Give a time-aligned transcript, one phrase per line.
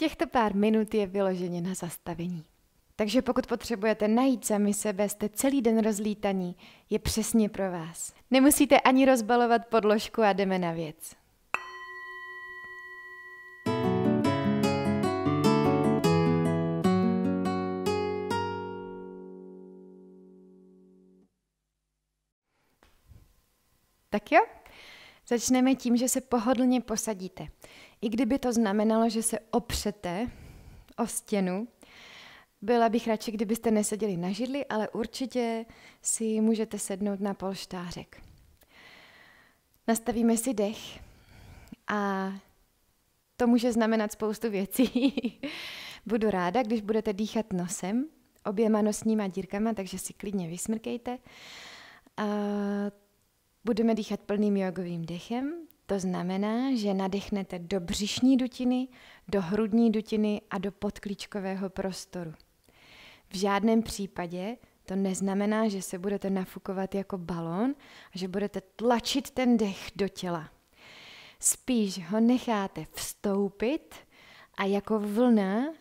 [0.00, 2.44] Těchto pár minut je vyloženě na zastavení.
[2.96, 6.56] Takže pokud potřebujete najít sami sebe, jste celý den rozlítaní,
[6.90, 8.12] je přesně pro vás.
[8.30, 11.14] Nemusíte ani rozbalovat podložku a jdeme na věc.
[24.10, 24.40] Tak jo,
[25.28, 27.46] začneme tím, že se pohodlně posadíte.
[28.00, 30.26] I kdyby to znamenalo, že se opřete
[30.96, 31.68] o stěnu,
[32.62, 35.66] byla bych radši, kdybyste neseděli na židli, ale určitě
[36.02, 38.22] si můžete sednout na polštářek.
[39.88, 40.78] Nastavíme si dech
[41.88, 42.32] a
[43.36, 45.14] to může znamenat spoustu věcí.
[46.06, 48.08] Budu ráda, když budete dýchat nosem,
[48.44, 51.18] oběma nosníma dírkama, takže si klidně vysmrkejte.
[52.16, 52.24] A
[53.64, 55.52] budeme dýchat plným jogovým dechem,
[55.86, 58.88] to znamená, že nadechnete do břišní dutiny,
[59.28, 62.34] do hrudní dutiny a do podklíčkového prostoru.
[63.30, 67.74] V žádném případě to neznamená, že se budete nafukovat jako balon
[68.14, 70.50] a že budete tlačit ten dech do těla.
[71.40, 73.94] Spíš ho necháte vstoupit
[74.56, 75.72] a jako vlna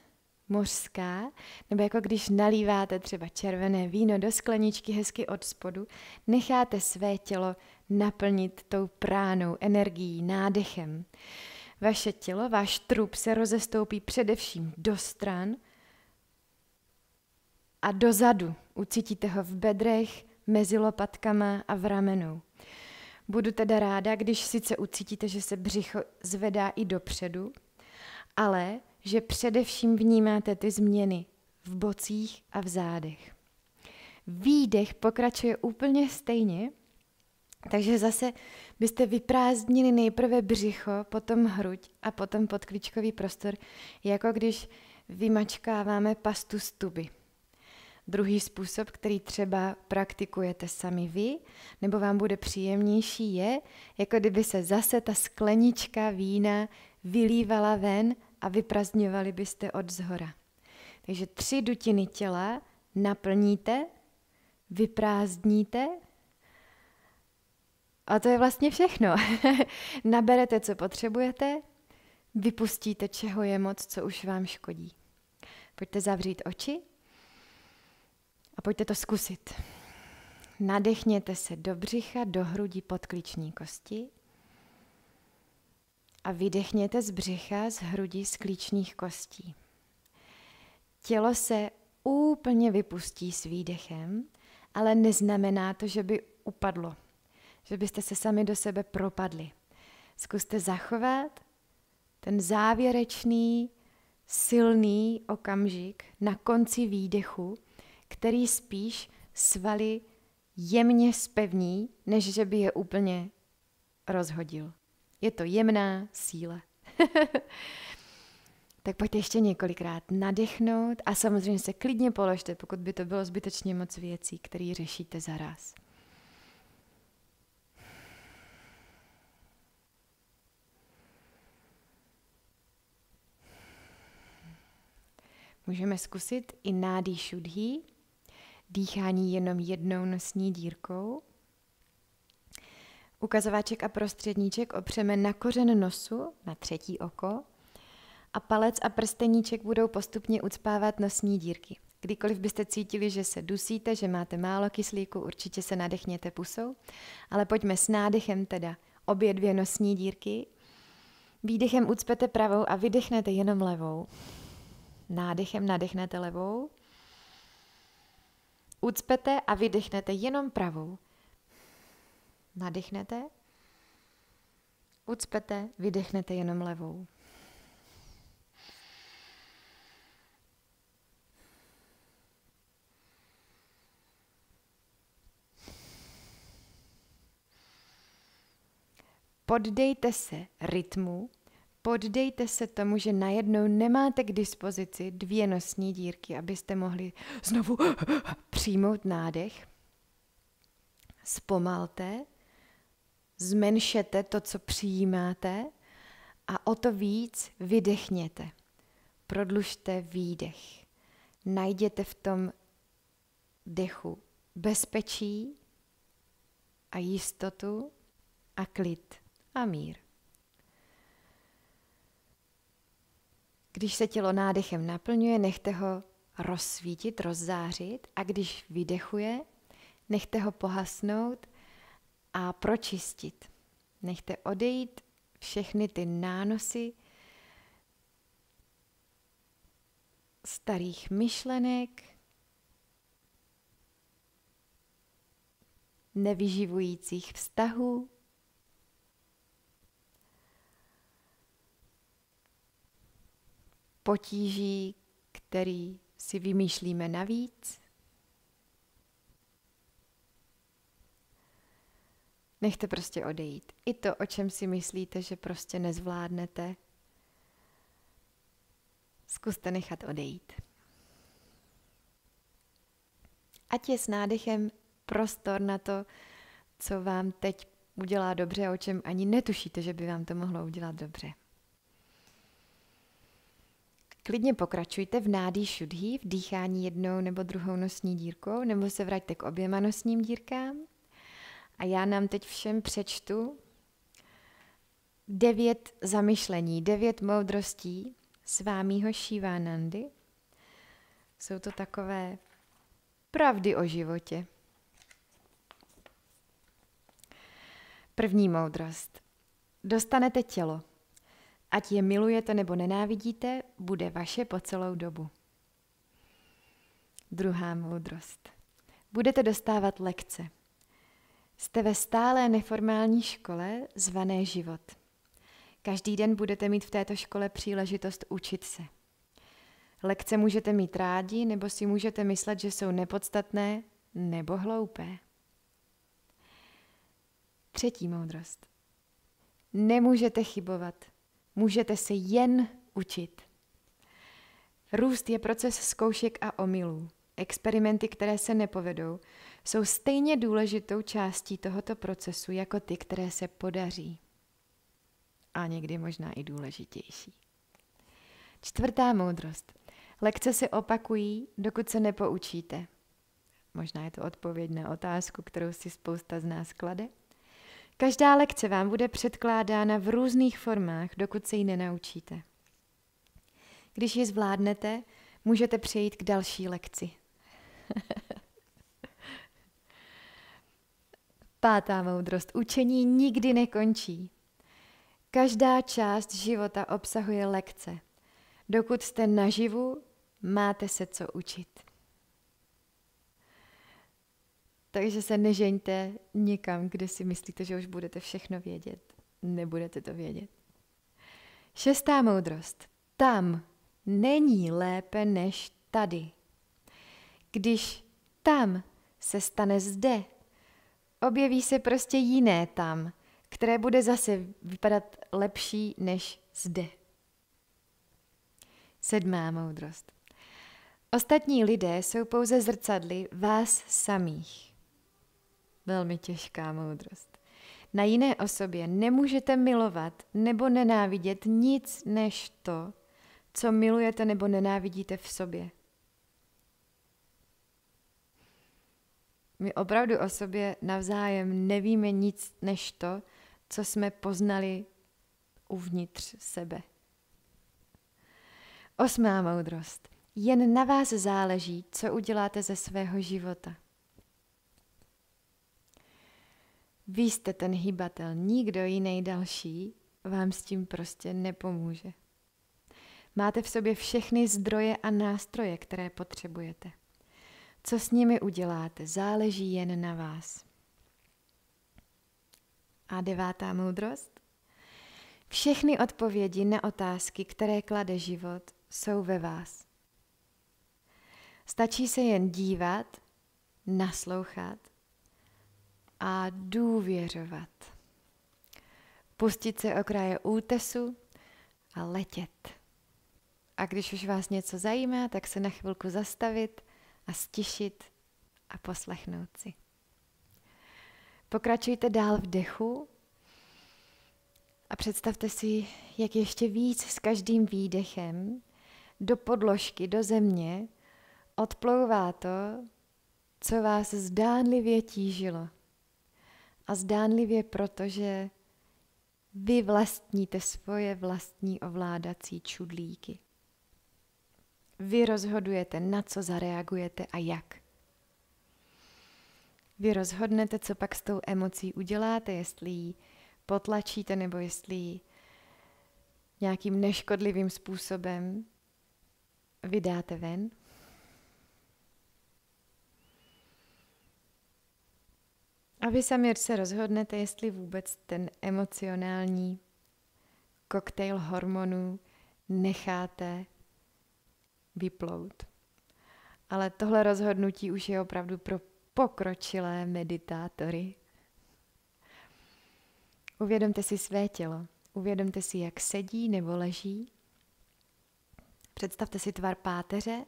[0.49, 1.31] mořská,
[1.69, 5.87] nebo jako když nalíváte třeba červené víno do skleničky hezky od spodu,
[6.27, 7.55] necháte své tělo
[7.89, 11.05] naplnit tou pránou, energií, nádechem.
[11.81, 15.55] Vaše tělo, váš trup se rozestoupí především do stran
[17.81, 18.55] a dozadu.
[18.75, 22.41] Ucítíte ho v bedrech, mezi lopatkama a v ramenou.
[23.27, 27.51] Budu teda ráda, když sice ucítíte, že se břicho zvedá i dopředu,
[28.37, 31.25] ale že především vnímáte ty změny
[31.63, 33.31] v bocích a v zádech.
[34.27, 36.71] Výdech pokračuje úplně stejně,
[37.71, 38.31] takže zase
[38.79, 43.53] byste vyprázdnili nejprve břicho, potom hruď a potom podklíčkový prostor,
[44.03, 44.69] jako když
[45.09, 47.09] vymačkáváme pastu z tuby.
[48.07, 51.37] Druhý způsob, který třeba praktikujete sami vy,
[51.81, 53.59] nebo vám bude příjemnější, je,
[53.97, 56.67] jako kdyby se zase ta sklenička vína
[57.03, 60.33] vylívala ven a vyprazňovali byste od zhora.
[61.05, 62.61] Takže tři dutiny těla
[62.95, 63.85] naplníte,
[64.69, 65.87] vyprázdníte
[68.07, 69.15] a to je vlastně všechno.
[70.03, 71.61] Naberete, co potřebujete,
[72.35, 74.91] vypustíte, čeho je moc, co už vám škodí.
[75.75, 76.81] Pojďte zavřít oči
[78.57, 79.53] a pojďte to zkusit.
[80.59, 84.09] Nadechněte se do břicha, do hrudi podklíční kosti
[86.27, 89.55] a vydechněte z břicha, z hrudi, z klíčních kostí.
[91.03, 91.69] Tělo se
[92.03, 94.23] úplně vypustí s výdechem,
[94.73, 96.95] ale neznamená to, že by upadlo,
[97.63, 99.51] že byste se sami do sebe propadli.
[100.17, 101.39] Zkuste zachovat
[102.19, 103.69] ten závěrečný,
[104.25, 107.57] silný okamžik na konci výdechu,
[108.07, 110.01] který spíš svaly
[110.57, 113.29] jemně spevní, než že by je úplně
[114.07, 114.73] rozhodil.
[115.21, 116.61] Je to jemná síla.
[118.83, 123.75] tak pojďte ještě několikrát nadechnout a samozřejmě se klidně položte, pokud by to bylo zbytečně
[123.75, 125.73] moc věcí, které řešíte zaraz.
[135.67, 137.83] Můžeme zkusit i nádý šudhý,
[138.69, 141.21] dýchání jenom jednou nosní dírkou.
[143.19, 147.43] Ukazováček a prostředníček opřeme na kořen nosu, na třetí oko
[148.33, 151.77] a palec a prsteníček budou postupně ucpávat nosní dírky.
[152.01, 156.75] Kdykoliv byste cítili, že se dusíte, že máte málo kyslíku, určitě se nadechněte pusou,
[157.31, 158.75] ale pojďme s nádechem teda
[159.05, 160.47] obě dvě nosní dírky.
[161.43, 164.07] Výdechem ucpete pravou a vydechnete jenom levou.
[165.09, 166.69] Nádechem nadechnete levou.
[168.81, 170.97] Ucpete a vydechnete jenom pravou.
[172.57, 173.23] Nadechnete,
[175.05, 177.07] ucpete, vydechnete jenom levou.
[189.45, 191.29] Poddejte se rytmu,
[191.81, 197.13] poddejte se tomu, že najednou nemáte k dispozici dvě nosní dírky, abyste mohli
[197.43, 197.77] znovu
[198.49, 199.67] přijmout nádech.
[201.23, 202.25] Zpomalte,
[203.37, 205.65] zmenšete to, co přijímáte
[206.47, 208.49] a o to víc vydechněte.
[209.27, 210.85] Prodlužte výdech.
[211.45, 212.53] Najděte v tom
[213.65, 214.17] dechu
[214.55, 215.57] bezpečí
[216.91, 217.91] a jistotu
[218.57, 219.15] a klid
[219.55, 219.97] a mír.
[223.73, 226.03] Když se tělo nádechem naplňuje, nechte ho
[226.39, 229.41] rozsvítit, rozzářit a když vydechuje,
[230.09, 231.47] nechte ho pohasnout
[232.33, 233.51] a pročistit.
[234.01, 235.01] Nechte odejít
[235.39, 236.93] všechny ty nánosy
[240.45, 242.03] starých myšlenek,
[246.15, 248.09] nevyživujících vztahů,
[254.03, 254.95] potíží,
[255.31, 257.81] který si vymýšlíme navíc.
[262.67, 263.71] Nechte prostě odejít.
[263.85, 266.75] I to, o čem si myslíte, že prostě nezvládnete,
[269.27, 270.51] zkuste nechat odejít.
[273.69, 274.71] Ať je s nádechem
[275.05, 276.05] prostor na to,
[276.79, 280.65] co vám teď udělá dobře a o čem ani netušíte, že by vám to mohlo
[280.65, 281.33] udělat dobře.
[284.23, 289.35] Klidně pokračujte v nádý šudhý, v dýchání jednou nebo druhou nosní dírkou, nebo se vraťte
[289.35, 290.77] k oběma nosním dírkám.
[291.79, 293.59] A já nám teď všem přečtu
[295.27, 300.05] devět zamyšlení, devět moudrostí svámího Shivanandy.
[301.39, 302.37] Jsou to takové
[303.31, 304.45] pravdy o životě.
[308.15, 309.19] První moudrost.
[309.83, 310.81] Dostanete tělo.
[311.71, 315.29] Ať je milujete nebo nenávidíte, bude vaše po celou dobu.
[317.31, 318.49] Druhá moudrost.
[319.11, 320.49] Budete dostávat lekce.
[321.57, 324.81] Jste ve stálé neformální škole zvané život.
[325.81, 328.83] Každý den budete mít v této škole příležitost učit se.
[330.03, 333.83] Lekce můžete mít rádi, nebo si můžete myslet, že jsou nepodstatné
[334.15, 335.17] nebo hloupé.
[337.71, 338.67] Třetí moudrost.
[339.73, 341.05] Nemůžete chybovat.
[341.55, 343.41] Můžete se jen učit.
[344.93, 347.09] Růst je proces zkoušek a omylů.
[347.37, 349.19] Experimenty, které se nepovedou,
[349.65, 354.19] jsou stejně důležitou částí tohoto procesu jako ty, které se podaří.
[355.53, 357.33] A někdy možná i důležitější.
[358.61, 359.73] Čtvrtá moudrost.
[360.21, 362.87] Lekce se opakují, dokud se nepoučíte.
[363.73, 367.07] Možná je to odpověď na otázku, kterou si spousta z nás klade.
[367.97, 372.41] Každá lekce vám bude předkládána v různých formách, dokud se ji nenaučíte.
[373.93, 375.03] Když ji zvládnete,
[375.45, 377.11] můžete přejít k další lekci.
[381.59, 382.51] Pátá moudrost.
[382.55, 384.29] Učení nikdy nekončí.
[385.31, 387.99] Každá část života obsahuje lekce.
[388.69, 390.03] Dokud jste naživu,
[390.41, 391.67] máte se co učit.
[394.91, 399.13] Takže se nežeňte někam, kde si myslíte, že už budete všechno vědět.
[399.41, 400.49] Nebudete to vědět.
[401.73, 402.87] Šestá moudrost.
[403.17, 403.63] Tam
[404.05, 406.31] není lépe než tady.
[407.51, 408.03] Když
[408.43, 408.83] tam
[409.19, 410.23] se stane zde,
[411.27, 413.11] objeví se prostě jiné tam,
[413.49, 416.85] které bude zase vypadat lepší než zde.
[419.01, 420.11] Sedmá moudrost.
[421.11, 424.73] Ostatní lidé jsou pouze zrcadly vás samých.
[425.85, 427.37] Velmi těžká moudrost.
[427.93, 432.93] Na jiné osobě nemůžete milovat nebo nenávidět nic než to,
[433.53, 435.69] co milujete nebo nenávidíte v sobě.
[439.59, 443.21] My opravdu o sobě navzájem nevíme nic než to,
[443.69, 444.85] co jsme poznali
[445.67, 446.81] uvnitř sebe.
[448.97, 450.09] Osmá moudrost.
[450.35, 453.75] Jen na vás záleží, co uděláte ze svého života.
[457.07, 462.13] Vy jste ten hýbatel, nikdo jiný další vám s tím prostě nepomůže.
[463.35, 466.91] Máte v sobě všechny zdroje a nástroje, které potřebujete.
[467.89, 470.65] Co s nimi uděláte, záleží jen na vás.
[473.09, 474.39] A devátá moudrost?
[475.47, 479.85] Všechny odpovědi na otázky, které klade život, jsou ve vás.
[481.65, 483.17] Stačí se jen dívat,
[483.85, 484.79] naslouchat
[486.19, 487.69] a důvěřovat.
[489.37, 491.17] Pustit se o kraje útesu
[491.93, 492.69] a letět.
[493.77, 496.86] A když už vás něco zajímá, tak se na chvilku zastavit
[497.27, 498.03] a stišit
[498.69, 499.73] a poslechnout si.
[501.49, 503.07] Pokračujte dál v dechu
[504.89, 508.61] a představte si, jak ještě víc s každým výdechem
[509.19, 510.87] do podložky, do země
[511.55, 512.49] odplouvá to,
[513.59, 515.67] co vás zdánlivě tížilo.
[516.87, 518.49] A zdánlivě, protože
[519.53, 523.39] vy vlastníte svoje vlastní ovládací čudlíky.
[524.99, 527.75] Vy rozhodujete, na co zareagujete a jak.
[529.99, 533.13] Vy rozhodnete, co pak s tou emocí uděláte, jestli ji
[533.65, 535.19] potlačíte nebo jestli ji
[536.61, 538.65] nějakým neškodlivým způsobem
[539.83, 540.69] vydáte ven.
[546.01, 549.79] A vy sami se rozhodnete, jestli vůbec ten emocionální
[550.87, 552.19] koktejl hormonů
[552.69, 553.65] necháte
[554.97, 555.63] vyplout.
[556.69, 558.79] Ale tohle rozhodnutí už je opravdu pro
[559.13, 561.15] pokročilé meditátory.
[563.59, 564.85] Uvědomte si své tělo.
[565.13, 567.31] Uvědomte si, jak sedí nebo leží.
[568.93, 570.45] Představte si tvar páteře.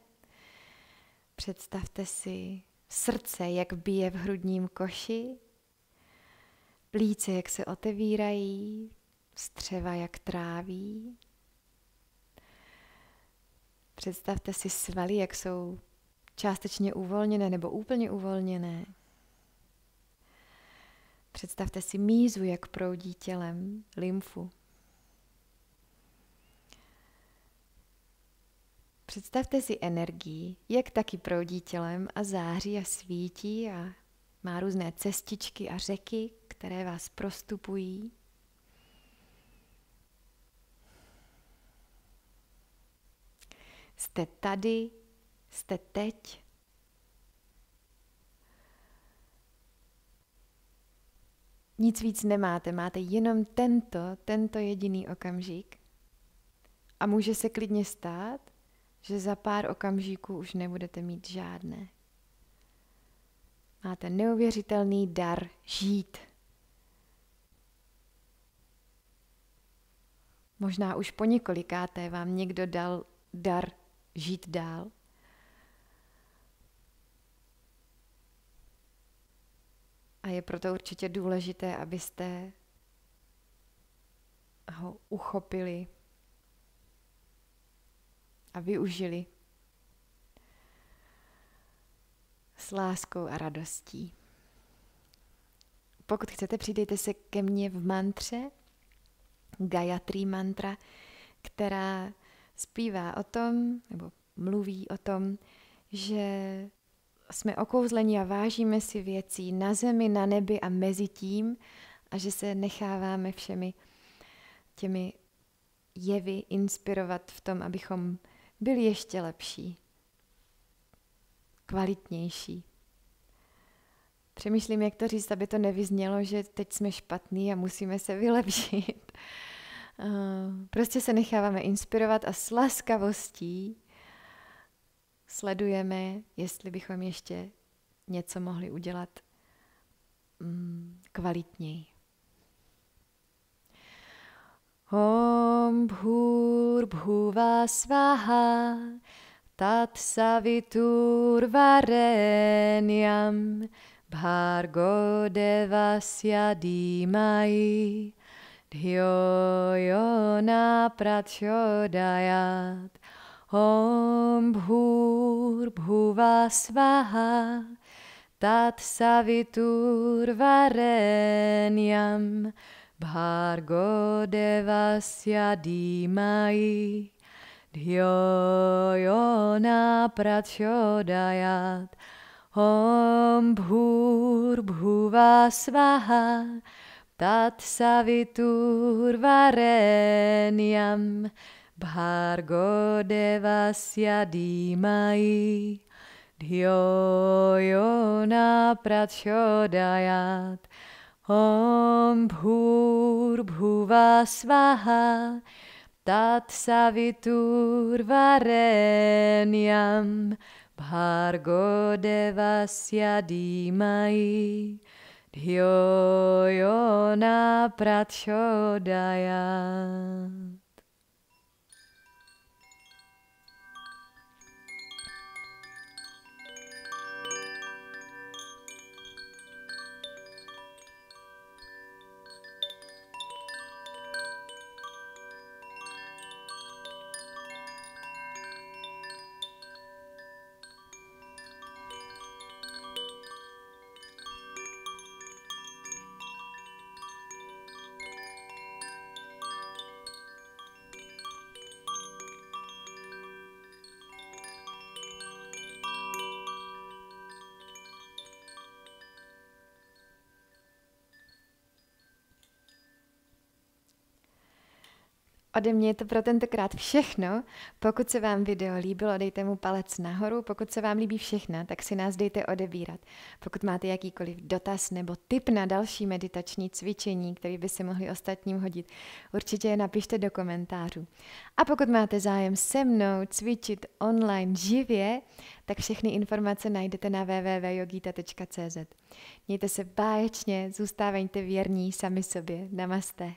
[1.36, 5.38] Představte si srdce, jak bije v hrudním koši.
[6.90, 8.90] Plíce, jak se otevírají.
[9.36, 11.18] Střeva, jak tráví.
[14.00, 15.78] Představte si svaly, jak jsou
[16.36, 18.86] částečně uvolněné nebo úplně uvolněné.
[21.32, 24.50] Představte si mízu, jak proudí tělem, lymfu.
[29.06, 33.92] Představte si energii, jak taky proudí tělem a září a svítí a
[34.42, 38.12] má různé cestičky a řeky, které vás prostupují.
[44.00, 44.90] Jste tady,
[45.50, 46.44] jste teď.
[51.78, 55.78] Nic víc nemáte, máte jenom tento, tento jediný okamžik.
[57.00, 58.50] A může se klidně stát,
[59.00, 61.88] že za pár okamžiků už nebudete mít žádné.
[63.84, 66.18] Máte neuvěřitelný dar žít.
[70.58, 73.04] Možná už po několikáté vám někdo dal
[73.34, 73.79] dar
[74.14, 74.90] žít dál.
[80.22, 82.52] A je proto určitě důležité, abyste
[84.72, 85.86] ho uchopili
[88.54, 89.26] a využili
[92.56, 94.14] s láskou a radostí.
[96.06, 98.50] Pokud chcete, přidejte se ke mně v mantře,
[99.58, 100.76] Gayatri mantra,
[101.42, 102.12] která
[102.56, 105.38] zpívá o tom, nebo mluví o tom,
[105.92, 106.24] že
[107.30, 111.56] jsme okouzleni a vážíme si věcí na zemi, na nebi a mezi tím
[112.10, 113.74] a že se necháváme všemi
[114.74, 115.12] těmi
[115.94, 118.18] jevy inspirovat v tom, abychom
[118.60, 119.76] byli ještě lepší,
[121.66, 122.64] kvalitnější.
[124.34, 129.12] Přemýšlím, jak to říct, aby to nevyznělo, že teď jsme špatní a musíme se vylepšit.
[130.70, 133.76] Prostě se necháváme inspirovat a s laskavostí
[135.26, 137.50] sledujeme, jestli bychom ještě
[138.08, 139.08] něco mohli udělat
[140.40, 141.86] mm, kvalitněji.
[144.92, 148.76] Om bhur bhuva svaha
[149.56, 153.34] tat savitur varenyam
[154.08, 158.12] bhargo devasya dhimai
[158.70, 162.90] Dhyo yona prachodayat
[163.50, 167.66] Om bhur bhuva svaha
[168.38, 172.24] tat savitur varenyam.
[173.00, 177.10] Bhargo devasya dhimai
[177.74, 181.88] Dhyo yona prachodayat
[182.54, 186.62] Om bhur bhuva svaha
[187.20, 191.02] tat savitur varenyam
[191.78, 195.80] bhargo devasya dhimai
[196.40, 200.60] dhyo yona prachodayat
[201.28, 205.42] om bhur bhuva svaha
[206.08, 210.08] tat savitur varenyam
[210.80, 214.80] bhargo devasya dhimai
[215.30, 218.90] Dhyo yona prachodayat.
[265.60, 267.42] Ode mě je to pro tentokrát všechno.
[267.78, 270.42] Pokud se vám video líbilo, dejte mu palec nahoru.
[270.42, 273.00] Pokud se vám líbí všechno, tak si nás dejte odebírat.
[273.44, 278.60] Pokud máte jakýkoliv dotaz nebo tip na další meditační cvičení, který by se mohli ostatním
[278.60, 278.86] hodit,
[279.34, 281.06] určitě je napište do komentářů.
[281.56, 285.20] A pokud máte zájem se mnou cvičit online živě,
[285.64, 288.76] tak všechny informace najdete na www.yogita.cz.
[289.48, 292.68] Mějte se báječně, zůstávejte věrní sami sobě.
[292.70, 293.32] Namaste.